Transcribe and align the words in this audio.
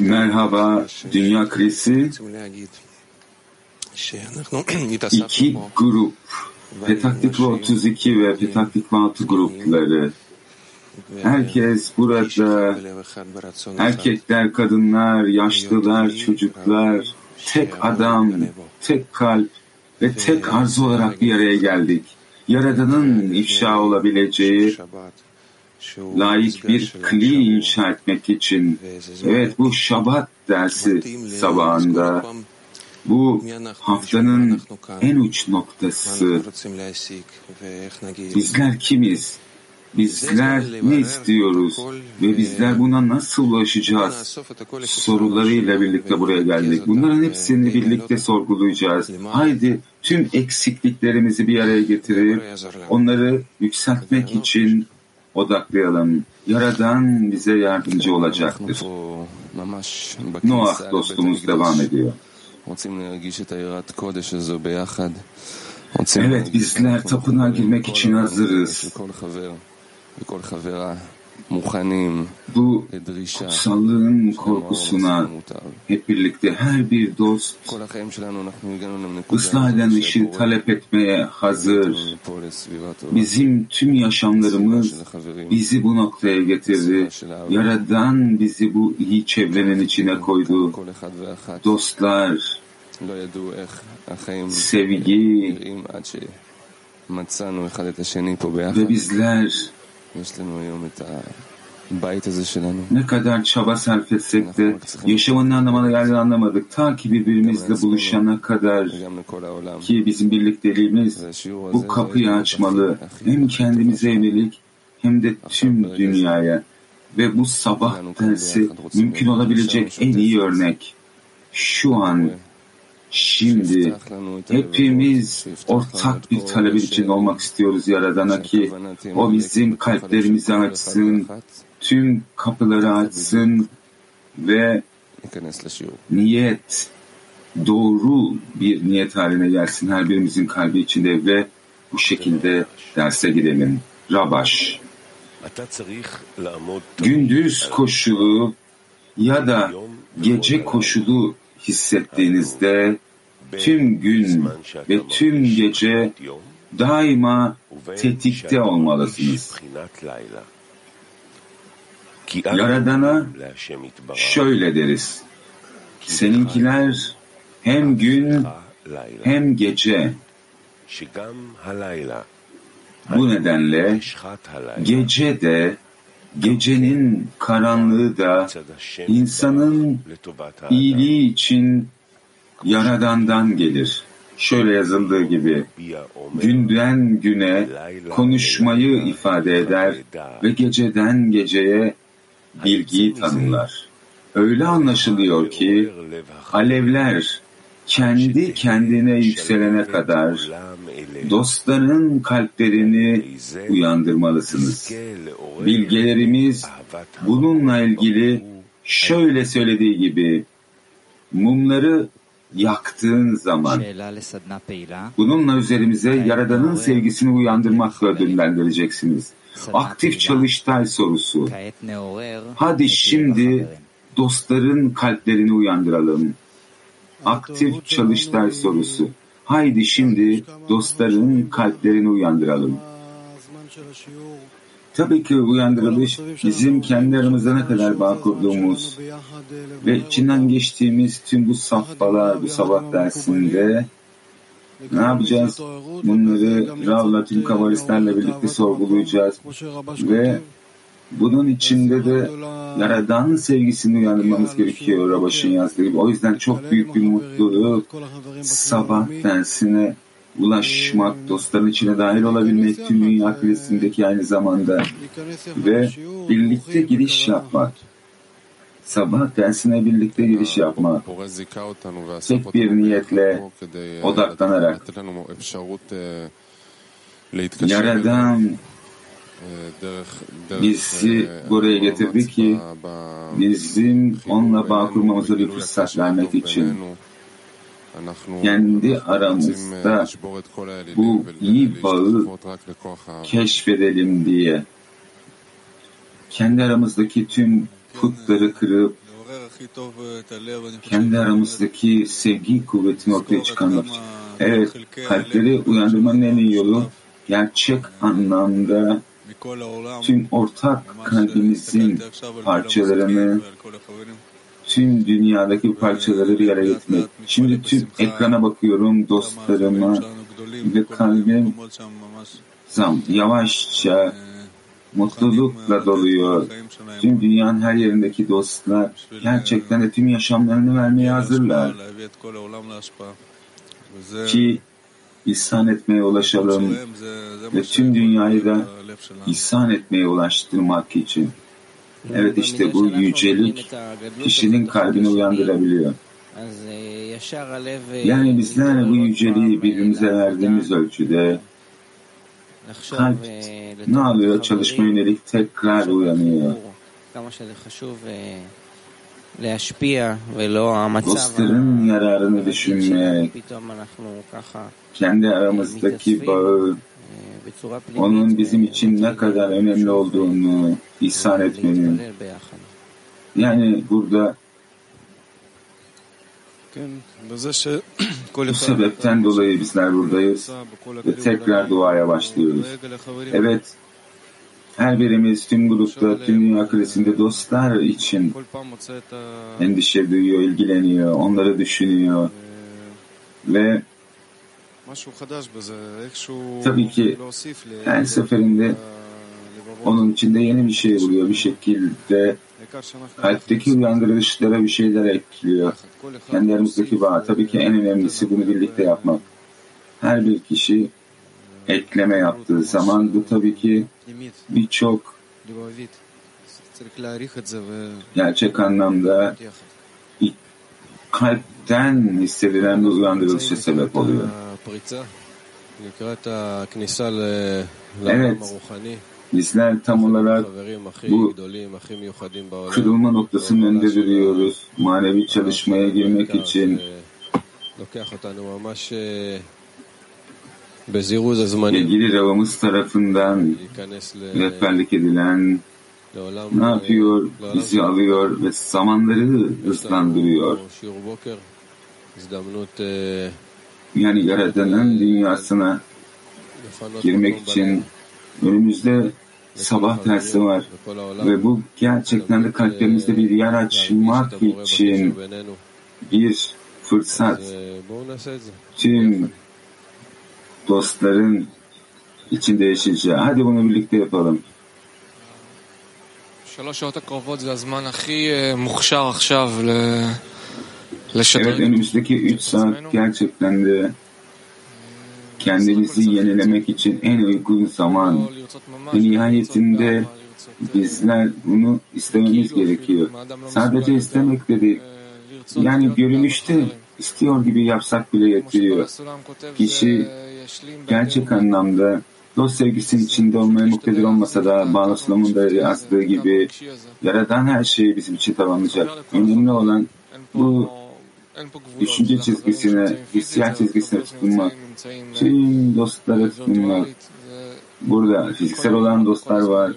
Merhaba 0.00 0.86
Dünya 1.12 1.48
Krizi 1.48 2.10
iki 5.12 5.58
grup. 5.76 6.12
Petaktikva 6.86 7.46
32 7.46 8.20
ve 8.20 8.36
Petaktikva 8.36 8.98
6 9.04 9.24
grupları. 9.24 10.12
Herkes 11.22 11.92
burada. 11.98 12.78
Erkekler, 13.78 14.52
kadınlar, 14.52 15.24
yaşlılar, 15.24 16.10
çocuklar 16.10 17.14
tek 17.46 17.84
adam, 17.84 18.32
tek 18.80 19.12
kalp 19.12 19.50
ve 20.02 20.12
tek 20.12 20.54
arzu 20.54 20.86
olarak 20.86 21.20
bir 21.20 21.34
araya 21.34 21.56
geldik. 21.56 22.04
Yaradanın 22.48 23.34
ifşa 23.34 23.80
olabileceği 23.80 24.76
layık 26.18 26.68
bir 26.68 26.92
kli 27.02 27.34
inşa 27.34 27.90
etmek 27.90 28.30
için 28.30 28.78
evet 29.24 29.58
bu 29.58 29.72
Şabat 29.72 30.28
dersi 30.48 31.02
sabahında 31.40 32.24
bu 33.04 33.44
haftanın 33.80 34.60
en 35.00 35.16
uç 35.16 35.48
noktası 35.48 36.42
bizler 38.34 38.78
kimiz? 38.78 39.38
Bizler 39.96 40.64
ne 40.82 40.96
istiyoruz 40.96 41.78
ve 42.22 42.36
bizler 42.36 42.78
buna 42.78 43.08
nasıl 43.08 43.52
ulaşacağız 43.52 44.38
sorularıyla 44.84 45.80
birlikte 45.80 46.20
buraya 46.20 46.42
geldik. 46.42 46.82
Bunların 46.86 47.22
hepsini 47.22 47.74
birlikte 47.74 48.18
sorgulayacağız. 48.18 49.10
Haydi 49.30 49.80
tüm 50.02 50.28
eksikliklerimizi 50.32 51.48
bir 51.48 51.60
araya 51.60 51.82
getirip 51.82 52.42
onları 52.88 53.42
yükseltmek 53.60 54.34
için 54.34 54.86
odaklayalım. 55.34 56.24
Yaradan 56.46 57.32
bize 57.32 57.56
yardımcı 57.58 58.14
olacaktır. 58.14 58.80
Noah 60.44 60.66
dostumuz 60.92 61.46
devam 61.48 61.80
ediyor. 61.80 62.12
Evet 66.26 66.52
bizler 66.54 67.02
tapınağa 67.02 67.48
girmek 67.48 67.88
için 67.88 68.12
hazırız. 68.12 68.92
Bu 72.54 72.86
kutsallığın 73.38 74.32
korkusuna 74.32 75.30
hep 75.88 76.08
birlikte 76.08 76.52
her 76.52 76.90
bir 76.90 77.18
dost 77.18 77.56
ıslah 79.32 79.74
eden 79.74 79.90
işi 79.90 80.30
talep 80.30 80.68
etmeye 80.68 81.24
hazır. 81.24 82.16
Bizim 83.12 83.64
tüm 83.64 83.94
yaşamlarımız 83.94 84.94
bizi 85.50 85.82
bu 85.82 85.96
noktaya 85.96 86.42
getirdi. 86.42 87.08
Yaradan 87.50 88.40
bizi 88.40 88.74
bu 88.74 88.94
iyi 88.98 89.26
çevrenin 89.26 89.80
içine 89.80 90.20
koydu. 90.20 90.72
Dostlar, 91.64 92.60
sevgi 94.48 95.56
ve 98.76 98.88
bizler 98.88 99.70
ne 102.90 103.06
kadar 103.06 103.44
çaba 103.44 103.76
sarf 103.76 104.12
etsek 104.12 104.58
de 104.58 104.76
yaşamın 105.06 105.50
ne 105.50 105.54
anlamına 105.54 105.90
geldiğini 105.90 106.18
anlamadık. 106.18 106.70
Ta 106.70 106.96
ki 106.96 107.12
birbirimizle 107.12 107.82
buluşana 107.82 108.40
kadar 108.40 108.88
ki 109.80 110.06
bizim 110.06 110.30
birlikteliğimiz 110.30 111.24
bu 111.72 111.86
kapıyı 111.88 112.32
açmalı. 112.32 112.98
Hem 113.24 113.48
kendimize 113.48 114.10
yönelik 114.10 114.58
hem 115.02 115.22
de 115.22 115.34
tüm 115.48 115.96
dünyaya. 115.96 116.62
Ve 117.18 117.38
bu 117.38 117.46
sabah 117.46 117.96
dersi 118.20 118.68
mümkün 118.94 119.26
olabilecek 119.26 119.98
en 120.00 120.12
iyi 120.12 120.40
örnek. 120.40 120.94
Şu 121.52 121.96
an 121.96 122.30
Şimdi 123.12 123.94
hepimiz 124.48 125.46
ortak 125.68 126.30
bir 126.30 126.40
talebin 126.40 126.78
için 126.78 127.08
olmak 127.08 127.40
istiyoruz 127.40 127.88
Yaradan'a 127.88 128.42
ki 128.42 128.72
o 129.16 129.32
bizim 129.32 129.76
kalplerimizi 129.76 130.54
açsın, 130.54 131.28
tüm 131.80 132.24
kapıları 132.36 132.92
açsın 132.94 133.68
ve 134.38 134.82
niyet 136.10 136.90
doğru 137.66 138.34
bir 138.54 138.88
niyet 138.88 139.16
haline 139.16 139.48
gelsin 139.48 139.90
her 139.90 140.08
birimizin 140.08 140.46
kalbi 140.46 140.80
içinde 140.80 141.26
ve 141.26 141.46
bu 141.92 141.98
şekilde 141.98 142.64
derse 142.96 143.30
gidelim. 143.30 143.80
Rabaş. 144.12 144.80
Gündüz 146.98 147.70
koşulu 147.70 148.54
ya 149.16 149.46
da 149.46 149.72
gece 150.20 150.64
koşulu 150.64 151.34
hissettiğinizde 151.68 152.96
tüm 153.58 154.00
gün 154.00 154.48
ve 154.88 155.08
tüm 155.08 155.44
gece 155.44 156.12
daima 156.78 157.56
tetikte 157.96 158.60
olmalısınız. 158.60 159.60
Yaradana 162.44 163.26
şöyle 164.14 164.74
deriz. 164.74 165.22
Seninkiler 166.00 167.16
hem 167.62 167.98
gün 167.98 168.46
hem 169.22 169.56
gece. 169.56 170.12
Bu 173.16 173.28
nedenle 173.28 174.00
gece 174.82 175.40
de 175.40 175.76
gecenin 176.38 177.28
karanlığı 177.38 178.16
da 178.16 178.46
insanın 179.08 180.00
iyiliği 180.70 181.32
için 181.32 181.88
Yaradan'dan 182.64 183.56
gelir. 183.56 184.02
Şöyle 184.36 184.74
yazıldığı 184.74 185.22
gibi 185.22 185.64
günden 186.42 187.20
güne 187.20 187.68
konuşmayı 188.10 189.02
ifade 189.02 189.58
eder 189.58 189.96
ve 190.42 190.50
geceden 190.50 191.30
geceye 191.30 191.94
bilgiyi 192.64 193.14
tanımlar. 193.14 193.88
Öyle 194.34 194.64
anlaşılıyor 194.64 195.50
ki 195.50 195.92
alevler 196.52 197.40
kendi 197.86 198.54
kendine 198.54 199.14
yükselene 199.14 199.84
kadar 199.84 200.50
dostların 201.30 202.20
kalplerini 202.20 203.24
uyandırmalısınız. 203.68 204.92
Bilgelerimiz 205.66 206.66
bununla 207.26 207.80
ilgili 207.80 208.44
şöyle 208.84 209.44
söylediği 209.44 209.98
gibi 209.98 210.44
mumları 211.32 212.08
yaktığın 212.54 213.34
zaman 213.34 213.82
bununla 215.18 215.56
üzerimize 215.56 216.14
Yaradan'ın 216.14 216.74
sevgisini 216.74 217.30
uyandırmakla 217.30 218.08
ödüllendireceksiniz. 218.08 219.32
Aktif 219.72 220.20
çalıştay 220.20 220.86
sorusu. 220.86 221.48
Hadi 222.54 222.88
şimdi 222.88 223.68
dostların 224.16 224.90
kalplerini 224.90 225.52
uyandıralım. 225.52 226.34
Aktif 227.24 227.86
çalıştay 227.86 228.50
sorusu. 228.50 229.08
Haydi 229.44 229.84
şimdi 229.84 230.44
dostların 230.68 231.48
kalplerini 231.50 232.08
uyandıralım. 232.08 232.78
Tabii 234.94 235.22
ki 235.22 235.36
uyandırılış 235.36 236.20
bizim 236.44 236.80
kendi 236.80 237.18
aramızda 237.18 237.54
ne 237.54 237.66
kadar 237.66 238.00
bağ 238.00 238.20
kurduğumuz 238.20 238.98
ve 239.86 239.98
içinden 239.98 240.48
geçtiğimiz 240.48 241.18
tüm 241.18 241.48
bu 241.48 241.54
safhalar, 241.54 242.42
bu 242.42 242.48
sabah 242.48 242.92
dersinde 242.92 243.86
ne 244.92 245.00
yapacağız? 245.00 245.60
Bunları 246.04 246.86
Rav'la 246.86 247.24
tüm 247.24 247.44
kabalistlerle 247.44 248.16
birlikte 248.16 248.48
sorgulayacağız 248.48 249.40
ve 250.02 250.40
bunun 251.20 251.48
içinde 251.48 252.04
de 252.04 252.30
Yaradan 252.78 253.36
sevgisini 253.36 253.98
uyandırmamız 253.98 254.56
gerekiyor 254.56 255.10
Rabaş'ın 255.10 255.48
yazdığı 255.48 255.84
gibi. 255.84 255.98
O 255.98 256.08
yüzden 256.08 256.34
çok 256.34 256.70
büyük 256.70 256.94
bir 256.94 257.02
mutluluk 257.02 257.86
sabah 258.42 259.08
dersine 259.22 259.96
ulaşmak, 260.38 261.28
dostların 261.28 261.66
içine 261.66 261.98
dahil 261.98 262.22
olabilmek 262.22 262.86
tüm 262.88 263.04
dünya 263.04 263.40
krizindeki 263.40 264.06
aynı 264.06 264.24
zamanda 264.24 264.82
ve 265.56 265.90
birlikte 266.28 266.82
giriş 266.82 267.28
yapmak. 267.28 267.72
sabah 268.84 269.36
dersine 269.36 269.84
birlikte 269.84 270.26
giriş 270.26 270.58
yapmak, 270.58 271.02
tek 272.28 272.54
bir 272.54 272.70
niyetle 272.76 273.42
odaklanarak 274.02 274.86
Yaradan 277.66 278.50
bizi 280.62 281.28
buraya 281.50 281.78
getirdi 281.78 282.26
ki 282.26 282.58
bizim 283.38 284.20
onunla 284.28 284.68
bağ 284.68 284.90
kurmamıza 284.90 285.38
bir 285.38 285.50
fırsat 285.50 285.98
vermek 285.98 286.34
için 286.34 286.78
kendi 288.42 288.98
aramızda 288.98 290.06
bu 290.96 291.24
iyi 291.40 291.82
bağı 291.82 292.26
keşfedelim 293.24 294.24
diye 294.24 294.64
kendi 296.30 296.62
aramızdaki 296.62 297.26
tüm 297.26 297.68
putları 297.94 298.54
kırıp 298.54 298.96
kendi 300.82 301.18
aramızdaki 301.18 302.06
sevgi 302.06 302.66
kuvvetini 302.66 303.14
ortaya 303.14 303.42
çıkarmak. 303.42 303.84
Evet, 304.40 304.72
kalpleri 305.08 305.62
uyandırmanın 305.66 306.22
en 306.22 306.36
iyi 306.36 306.54
yolu 306.54 306.84
gerçek 307.28 307.80
anlamda 308.00 309.02
tüm 310.02 310.28
ortak 310.30 311.04
kalbimizin 311.04 312.00
parçalarını 312.44 313.40
tüm 314.66 315.06
dünyadaki 315.06 315.74
parçaları 315.74 316.38
bir 316.38 316.48
araya 316.48 316.66
getirmek. 316.66 317.04
Şimdi 317.26 317.62
tüm 317.62 317.88
ekrana 317.98 318.42
bakıyorum 318.42 319.08
dostlarıma 319.08 319.98
ve 320.74 320.84
kalbim 320.84 321.54
zam 322.68 323.02
yavaşça 323.08 324.14
mutlulukla 324.94 325.86
doluyor. 325.86 326.46
Tüm 327.00 327.20
dünyanın 327.20 327.60
her 327.60 327.74
yerindeki 327.74 328.28
dostlar 328.28 328.90
gerçekten 329.22 329.82
de 329.82 329.90
tüm 329.90 330.08
yaşamlarını 330.08 330.76
vermeye 330.78 331.10
hazırlar. 331.10 331.74
Ki 334.26 334.60
ihsan 335.26 335.68
etmeye 335.68 336.02
ulaşalım 336.02 336.76
ve 337.54 337.62
tüm 337.62 337.94
dünyayı 337.94 338.44
da 338.44 338.66
ihsan 339.26 339.70
etmeye 339.70 340.06
ulaştırmak 340.06 340.96
için. 340.96 341.30
Evet 342.14 342.38
işte 342.38 342.72
bu 342.72 342.86
yücelik 342.86 343.70
kişinin 344.24 344.66
kalbini 344.66 345.08
uyandırabiliyor. 345.08 345.94
Yani 348.04 348.38
bizler 348.38 348.88
bu 348.88 348.96
yüceliği 348.96 349.62
birbirimize 349.62 350.06
verdiğimiz 350.06 350.72
ölçüde 350.72 351.40
kalp 352.90 353.18
ne 353.86 353.98
alıyor? 353.98 354.42
Çalışma 354.42 354.84
yönelik 354.84 355.26
tekrar 355.26 355.86
uyanıyor. 355.86 356.54
Dostların 361.06 361.86
yararını 361.86 362.46
düşünmek, 362.46 363.32
kendi 364.94 365.28
aramızdaki 365.28 366.26
bağı, 366.26 366.76
onun 367.96 368.38
bizim 368.38 368.64
için 368.64 369.02
ne 369.02 369.16
kadar 369.16 369.48
önemli 369.48 369.90
olduğunu 369.90 370.76
ihsan 371.00 371.40
etmenin. 371.40 372.00
Yani 373.36 373.84
burada 373.90 374.36
bu 378.48 378.54
sebepten 378.54 379.24
dolayı 379.24 379.60
bizler 379.60 379.94
buradayız 379.94 380.50
ve 381.06 381.14
tekrar 381.14 381.70
duaya 381.70 382.08
başlıyoruz. 382.08 382.66
Evet, 383.32 383.74
her 384.76 385.00
birimiz 385.00 385.46
tüm 385.46 385.68
grupta, 385.68 386.24
tüm 386.24 386.40
dünya 386.40 386.68
küresinde 386.68 387.18
dostlar 387.18 387.80
için 387.80 388.34
endişe 389.60 390.10
duyuyor, 390.10 390.40
ilgileniyor, 390.42 391.12
onları 391.12 391.58
düşünüyor 391.58 392.30
ve 393.46 393.82
tabii 396.64 396.88
ki 396.88 397.18
her 397.84 398.04
seferinde 398.04 398.74
onun 399.84 400.12
içinde 400.12 400.40
yeni 400.40 400.66
bir 400.66 400.72
şey 400.72 401.00
buluyor. 401.00 401.28
Bir 401.28 401.34
şekilde 401.34 402.36
kalpteki 403.16 403.72
uyandırılışlara 403.72 404.62
bir 404.62 404.68
şeyler 404.68 405.04
ekliyor. 405.04 405.72
Kendi 406.30 406.54
aramızdaki 406.54 407.00
bağ. 407.00 407.24
Tabii 407.24 407.46
ki 407.46 407.58
en 407.58 407.80
önemlisi 407.80 408.30
bunu 408.30 408.48
birlikte 408.48 408.82
yapmak. 408.82 409.20
Her 410.00 410.26
bir 410.26 410.38
kişi 410.38 410.88
ekleme 411.68 412.16
yaptığı 412.16 412.62
zaman 412.62 413.14
bu 413.14 413.24
tabii 413.28 413.54
ki 413.54 413.86
birçok 414.48 415.14
gerçek 418.14 418.60
anlamda 418.60 419.36
kalpten 421.10 422.18
hissedilen 422.20 422.84
bir 422.84 422.88
uyandırılışa 422.90 423.56
sebep 423.56 423.96
oluyor. 423.96 424.28
Evet, 428.06 428.38
bizler 429.32 429.82
tam 429.84 430.04
olarak 430.04 430.46
bu 431.08 431.34
kırılma 432.70 433.10
noktasının 433.10 433.62
önünde 433.62 433.94
duruyoruz. 433.94 434.66
Manevi 434.78 435.26
çalışmaya 435.26 435.88
girmek 435.88 436.34
için 436.34 436.80
ilgili 441.78 442.12
Ravamız 442.12 442.58
tarafından 442.58 443.56
rehberlik 444.34 444.92
edilen 444.92 445.60
ne 446.52 446.64
yapıyor? 446.64 447.30
Bizi 447.54 447.82
alıyor 447.82 448.42
ve 448.42 448.52
zamanları 448.52 449.48
hızlandırıyor. 449.64 450.58
Yani 453.94 454.26
Yaradan'ın 454.26 454.98
dünyasına 454.98 455.80
girmek 457.02 457.42
için 457.42 457.84
önümüzde 458.42 459.10
sabah 459.54 460.04
dersi 460.04 460.44
var 460.44 460.64
ve 461.26 461.44
bu 461.44 461.60
gerçekten 461.76 462.44
de 462.44 462.52
kalplerimizde 462.52 463.16
bir 463.16 463.30
yer 463.30 463.54
açmak 463.54 464.32
için 464.42 465.14
bir 466.12 466.54
fırsat. 466.82 467.42
Tüm 468.76 469.30
dostların 470.68 471.46
içinde 472.30 472.64
yaşayacağı. 472.64 473.16
Hadi 473.16 473.44
bunu 473.44 473.70
birlikte 473.70 473.96
yapalım. 473.96 474.42
Evet 481.48 481.60
önümüzdeki 481.60 482.16
üç 482.16 482.40
saat 482.40 482.92
gerçekten 482.92 483.64
de 483.64 483.92
kendimizi 485.38 486.10
yenilemek 486.10 486.68
için 486.68 487.00
en 487.02 487.18
uygun 487.18 487.66
zaman. 487.66 488.28
Ve 488.94 488.98
nihayetinde 488.98 490.04
bizler 490.74 491.28
bunu 491.44 491.80
istememiz 491.94 492.54
gerekiyor. 492.54 493.10
Sadece 493.48 493.94
istemek 493.94 494.48
de 494.48 494.60
değil. 494.60 494.80
Yani 495.56 495.94
görünüşte 495.94 496.64
istiyor 497.02 497.44
gibi 497.44 497.64
yapsak 497.64 498.12
bile 498.12 498.28
yetiyor. 498.28 498.88
Kişi 499.58 500.08
gerçek 500.88 501.32
anlamda 501.32 502.02
dost 502.36 502.56
sevgisinin 502.56 503.04
içinde 503.04 503.38
olmaya 503.38 503.66
muktedir 503.66 504.02
olmasa 504.04 504.44
da 504.44 504.74
Bağlaslam'ın 504.74 505.34
da 505.34 505.54
yazdığı 505.54 506.02
gibi 506.02 506.48
Yaradan 507.02 507.46
her 507.46 507.64
şeyi 507.64 507.96
bizim 507.96 508.14
için 508.14 508.34
tamamlayacak. 508.34 508.90
Önemli 509.12 509.50
olan 509.50 509.86
bu 510.34 510.70
düşünce 511.80 512.18
çizgisine, 512.18 512.96
hissiyat 513.14 513.58
çizgisine 513.58 514.04
tutunmak, 514.04 514.52
tüm 515.14 515.76
dostlara 515.76 516.30
tutunmak. 516.30 516.88
Burada 517.80 518.32
fiziksel 518.32 518.72
olan 518.72 519.06
dostlar 519.06 519.40
var, 519.40 519.72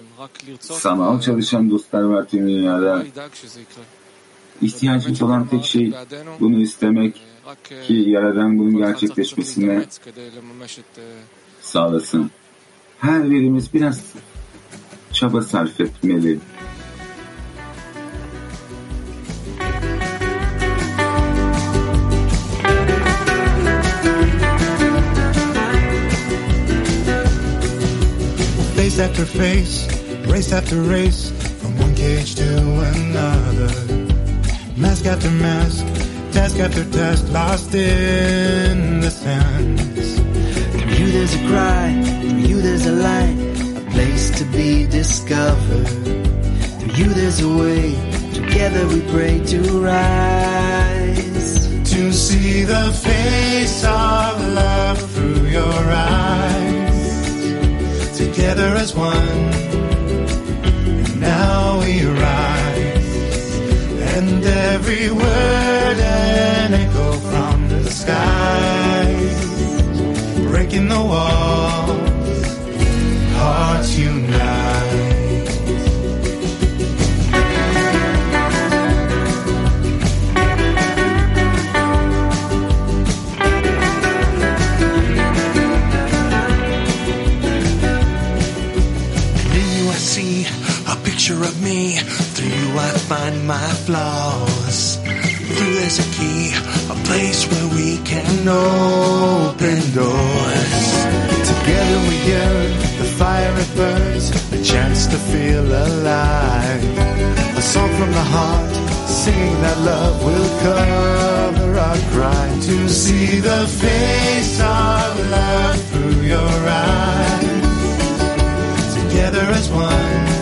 sanal 0.60 1.20
çalışan 1.20 1.70
dostlar 1.70 2.02
var 2.02 2.28
tüm 2.28 2.48
dünyada. 2.48 3.04
İhtiyacımız 4.62 5.22
olan 5.22 5.46
tek 5.46 5.64
şey 5.64 5.92
bunu 6.40 6.60
istemek 6.60 7.22
ki 7.86 7.94
Yaradan 7.94 8.58
bunun 8.58 8.76
gerçekleşmesine 8.76 9.84
sağlasın. 11.60 12.30
Her 12.98 13.30
birimiz 13.30 13.74
biraz 13.74 14.12
çaba 15.12 15.42
sarf 15.42 15.80
etmeli. 15.80 16.38
Face 28.76 29.04
after 29.04 29.26
face, 29.26 29.88
race 30.32 30.56
after 30.56 30.78
race, 30.78 31.30
from 31.60 31.78
one 31.80 31.94
cage 31.94 32.34
to 32.34 32.44
another. 32.44 34.05
Mask 34.76 35.06
after 35.06 35.30
mask, 35.30 35.84
task 36.32 36.58
after 36.58 36.84
task, 36.90 37.24
lost 37.32 37.74
in 37.74 39.00
the 39.00 39.10
sands. 39.10 40.20
Through 40.72 40.94
you 40.98 41.12
there's 41.12 41.34
a 41.34 41.46
cry, 41.48 42.02
through 42.20 42.40
you 42.50 42.60
there's 42.60 42.86
a 42.86 42.92
light, 42.92 43.38
a 43.76 43.90
place 43.90 44.30
to 44.38 44.44
be 44.46 44.86
discovered. 44.86 45.88
Through 46.78 46.94
you 46.94 47.08
there's 47.14 47.40
a 47.40 47.48
way 47.48 48.16
Together 48.36 48.86
we 48.88 49.00
pray 49.12 49.38
to 49.44 49.60
rise. 49.80 51.68
To 51.90 52.12
see 52.12 52.64
the 52.64 52.92
face 52.92 53.82
of 53.84 54.40
love 54.54 54.98
through 55.12 55.46
your 55.48 55.72
eyes. 55.90 56.96
Together 58.16 58.74
as 58.76 58.94
one. 58.94 59.75
Every 64.76 65.10
word 65.10 65.98
an 66.00 66.74
echo 66.74 67.12
from 67.30 67.68
the 67.70 67.90
skies. 67.90 69.38
Breaking 70.50 70.88
the 70.88 71.00
walls. 71.00 71.45
Picture 91.26 91.42
of 91.42 91.60
me. 91.60 91.96
Through 92.34 92.46
you 92.46 92.78
I 92.78 92.90
find 93.10 93.46
my 93.48 93.68
flaws. 93.86 94.96
Through 94.96 95.74
there's 95.74 95.98
a 95.98 96.08
key, 96.16 96.52
a 96.88 96.94
place 97.04 97.50
where 97.50 97.68
we 97.74 97.98
can 98.04 98.46
open 98.46 99.78
doors. 99.90 100.86
Together 101.50 101.98
we 102.08 102.16
yearn, 102.30 102.70
the 103.00 103.08
fire 103.18 103.54
it 103.58 103.74
burns, 103.74 104.30
a 104.52 104.62
chance 104.62 105.06
to 105.06 105.16
feel 105.16 105.66
alive. 105.66 106.84
A 107.58 107.62
song 107.62 107.90
from 107.98 108.12
the 108.12 108.26
heart, 108.36 108.74
singing 109.08 109.60
that 109.62 109.78
love 109.80 110.24
will 110.24 110.50
cover 110.60 111.78
our 111.78 111.98
crime. 112.14 112.60
To 112.60 112.88
see 112.88 113.40
the 113.40 113.66
face 113.66 114.60
of 114.60 115.30
love 115.30 115.82
through 115.90 116.20
your 116.22 116.54
eyes. 116.68 117.64
Together 118.94 119.46
as 119.58 119.68
one, 119.70 120.35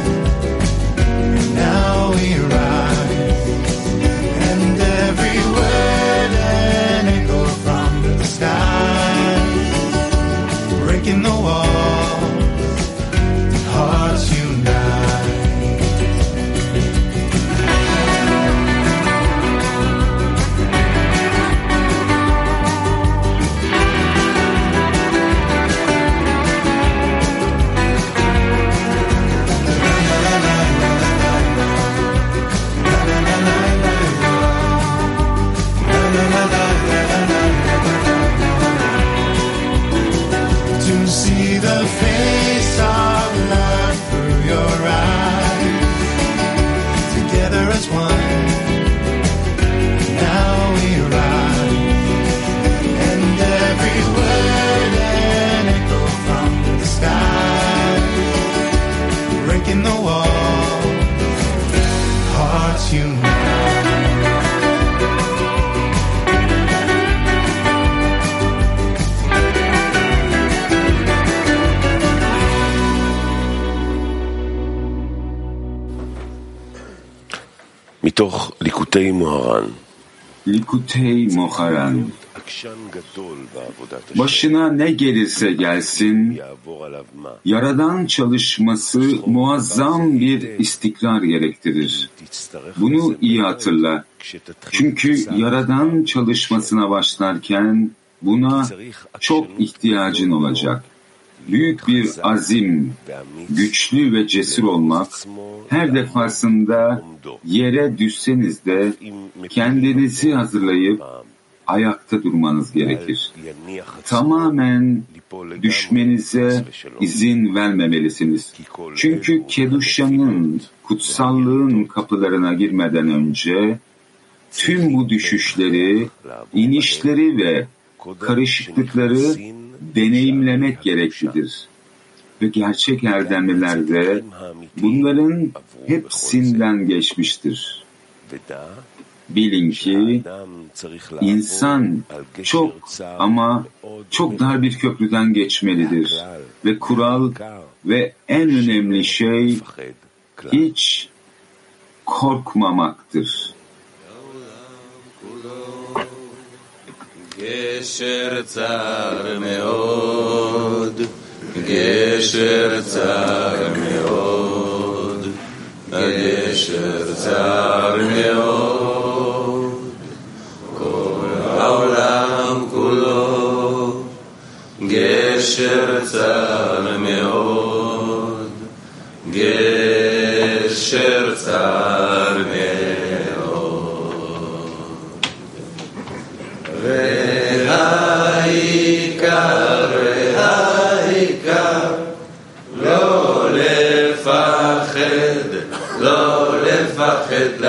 מתוך 78.13 78.51
ליקוטי 78.62 79.12
מוהר"ן, 79.12 79.70
Likutey 80.48 81.30
Moharan. 81.36 82.10
עקשן 82.36 82.78
גדול 82.92 83.38
בעבודת 83.56 84.18
Başına 84.18 84.72
ne 84.72 84.92
gelirse 84.92 85.51
gelsin, 85.51 86.34
יעבור 86.38 86.86
עליו 86.86 87.06
מה? 87.16 87.30
Yaradan 87.46 88.06
çalışması 88.06 89.00
muazzam 89.25 90.20
bir 90.20 90.60
istikrar 90.60 91.22
gerektirir. 91.22 92.10
תצטרך 92.25 92.78
Bunu 92.78 93.12
לזה 93.12 93.16
iyi 93.22 93.42
מאוד 93.42 93.54
hatırla. 93.54 94.04
כשתתחיל 94.20 94.72
Çünkü 94.72 95.13
קצת 95.16 95.38
Yaradan 95.38 96.04
çalışmasına 96.04 96.89
başlarken 96.89 97.92
buna 98.22 98.63
צריך 98.63 99.08
çok 99.20 99.46
עקשנות 99.46 99.60
ihtiyacın 99.60 100.28
גדול 100.28 100.38
olacak. 100.44 100.84
büyük 101.49 101.89
bir 101.89 102.11
azim, 102.23 102.93
güçlü 103.51 104.13
ve 104.13 104.27
cesur 104.27 104.65
olmak, 104.65 105.09
her 105.69 105.95
defasında 105.95 107.05
yere 107.45 107.99
düşseniz 107.99 108.65
de 108.65 108.93
kendinizi 109.49 110.33
hazırlayıp 110.33 111.03
ayakta 111.67 112.23
durmanız 112.23 112.73
gerekir. 112.73 113.33
Tamamen 114.05 115.03
düşmenize 115.63 116.65
izin 117.01 117.55
vermemelisiniz. 117.55 118.55
Çünkü 118.97 119.47
Keduşa'nın, 119.49 120.61
kutsallığın 120.83 121.85
kapılarına 121.85 122.55
girmeden 122.55 123.09
önce 123.09 123.79
tüm 124.53 124.95
bu 124.95 125.09
düşüşleri, 125.09 126.09
inişleri 126.55 127.37
ve 127.37 127.67
karışıklıkları 128.21 129.35
deneyimlemek 129.95 130.83
gereklidir. 130.83 131.69
Ve 132.43 132.49
gerçek 132.49 133.05
erdemliler 133.05 133.88
de 133.88 134.25
bunların 134.76 135.53
hepsinden 135.87 136.87
geçmiştir. 136.87 137.85
Bilin 139.29 139.71
ki 139.71 140.23
insan 141.21 142.03
çok 142.43 142.73
ama 143.19 143.67
çok 144.11 144.38
dar 144.38 144.62
bir 144.62 144.79
köprüden 144.79 145.33
geçmelidir. 145.33 146.17
Ve 146.64 146.79
kural 146.79 147.33
ve 147.85 148.12
en 148.29 148.50
önemli 148.50 149.05
şey 149.05 149.59
hiç 150.53 151.09
korkmamaktır. 152.07 153.44
גשר 157.44 158.42
צר 158.46 159.38
מאוד, 159.39 161.01
גשר 161.66 162.82
צר 162.82 163.68
מאוד, 163.78 165.28
גשר 165.92 167.13
צר 167.13 167.96
מאוד, 168.16 169.72
כל 170.78 171.28
העולם 171.48 172.66
כולו, 172.72 174.04
גשר 174.88 176.06
צר 176.06 176.98
מאוד, 176.98 178.50
גשר 179.32 181.23
Safed 197.28 197.63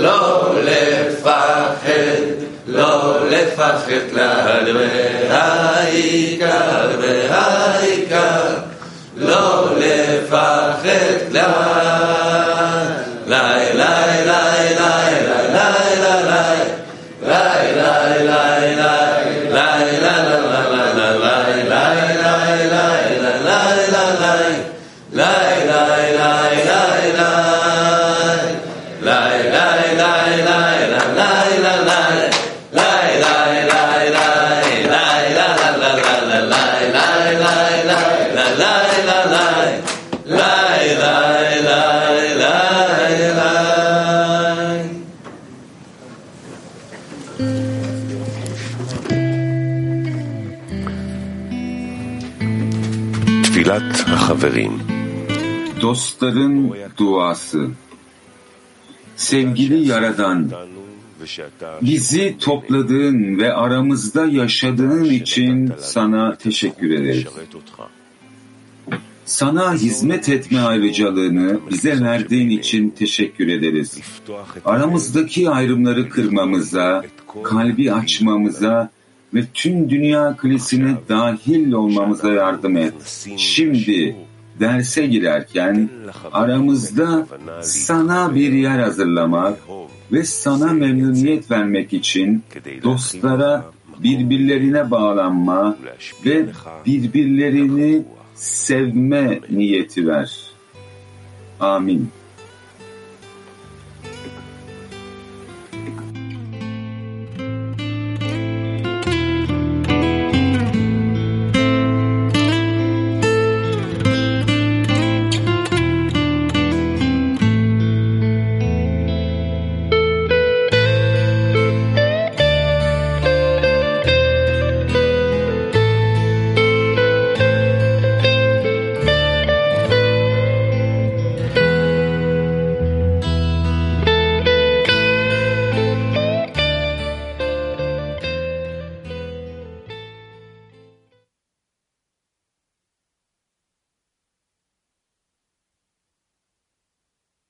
לא 0.00 0.54
לפחד, 0.64 1.90
לא 2.66 3.16
לפחד 3.30 3.98
כלל, 4.12 4.76
והעיקר 5.28 6.88
והעיקר 7.00 8.40
לא 9.16 9.68
לפחד 9.76 10.82
כלל. 11.30 12.19
Dostların 55.80 56.74
duası. 56.96 57.68
Sevgili 59.16 59.88
Yaradan, 59.88 60.50
bizi 61.82 62.36
topladığın 62.38 63.38
ve 63.38 63.54
aramızda 63.54 64.26
yaşadığın 64.26 65.04
için 65.04 65.72
sana 65.78 66.36
teşekkür 66.36 66.90
ederiz. 66.90 67.26
Sana 69.24 69.74
hizmet 69.74 70.28
etme 70.28 70.60
ayrıcalığını 70.60 71.60
bize 71.70 72.00
verdiğin 72.00 72.50
için 72.50 72.90
teşekkür 72.90 73.48
ederiz. 73.48 73.98
Aramızdaki 74.64 75.50
ayrımları 75.50 76.08
kırmamıza, 76.08 77.04
kalbi 77.42 77.92
açmamıza 77.92 78.90
ve 79.34 79.44
tüm 79.54 79.90
dünya 79.90 80.36
kilisine 80.42 80.94
dahil 81.08 81.72
olmamıza 81.72 82.32
yardım 82.32 82.76
et. 82.76 83.26
Şimdi 83.36 84.16
derse 84.60 85.06
girerken 85.06 85.90
aramızda 86.32 87.26
sana 87.62 88.34
bir 88.34 88.52
yer 88.52 88.78
hazırlamak 88.78 89.58
ve 90.12 90.24
sana 90.24 90.72
memnuniyet 90.72 91.50
vermek 91.50 91.92
için 91.92 92.42
dostlara 92.82 93.64
birbirlerine 93.98 94.90
bağlanma 94.90 95.76
ve 96.24 96.46
birbirlerini 96.86 98.02
sevme 98.34 99.40
niyeti 99.50 100.08
ver. 100.08 100.40
Amin. 101.60 102.10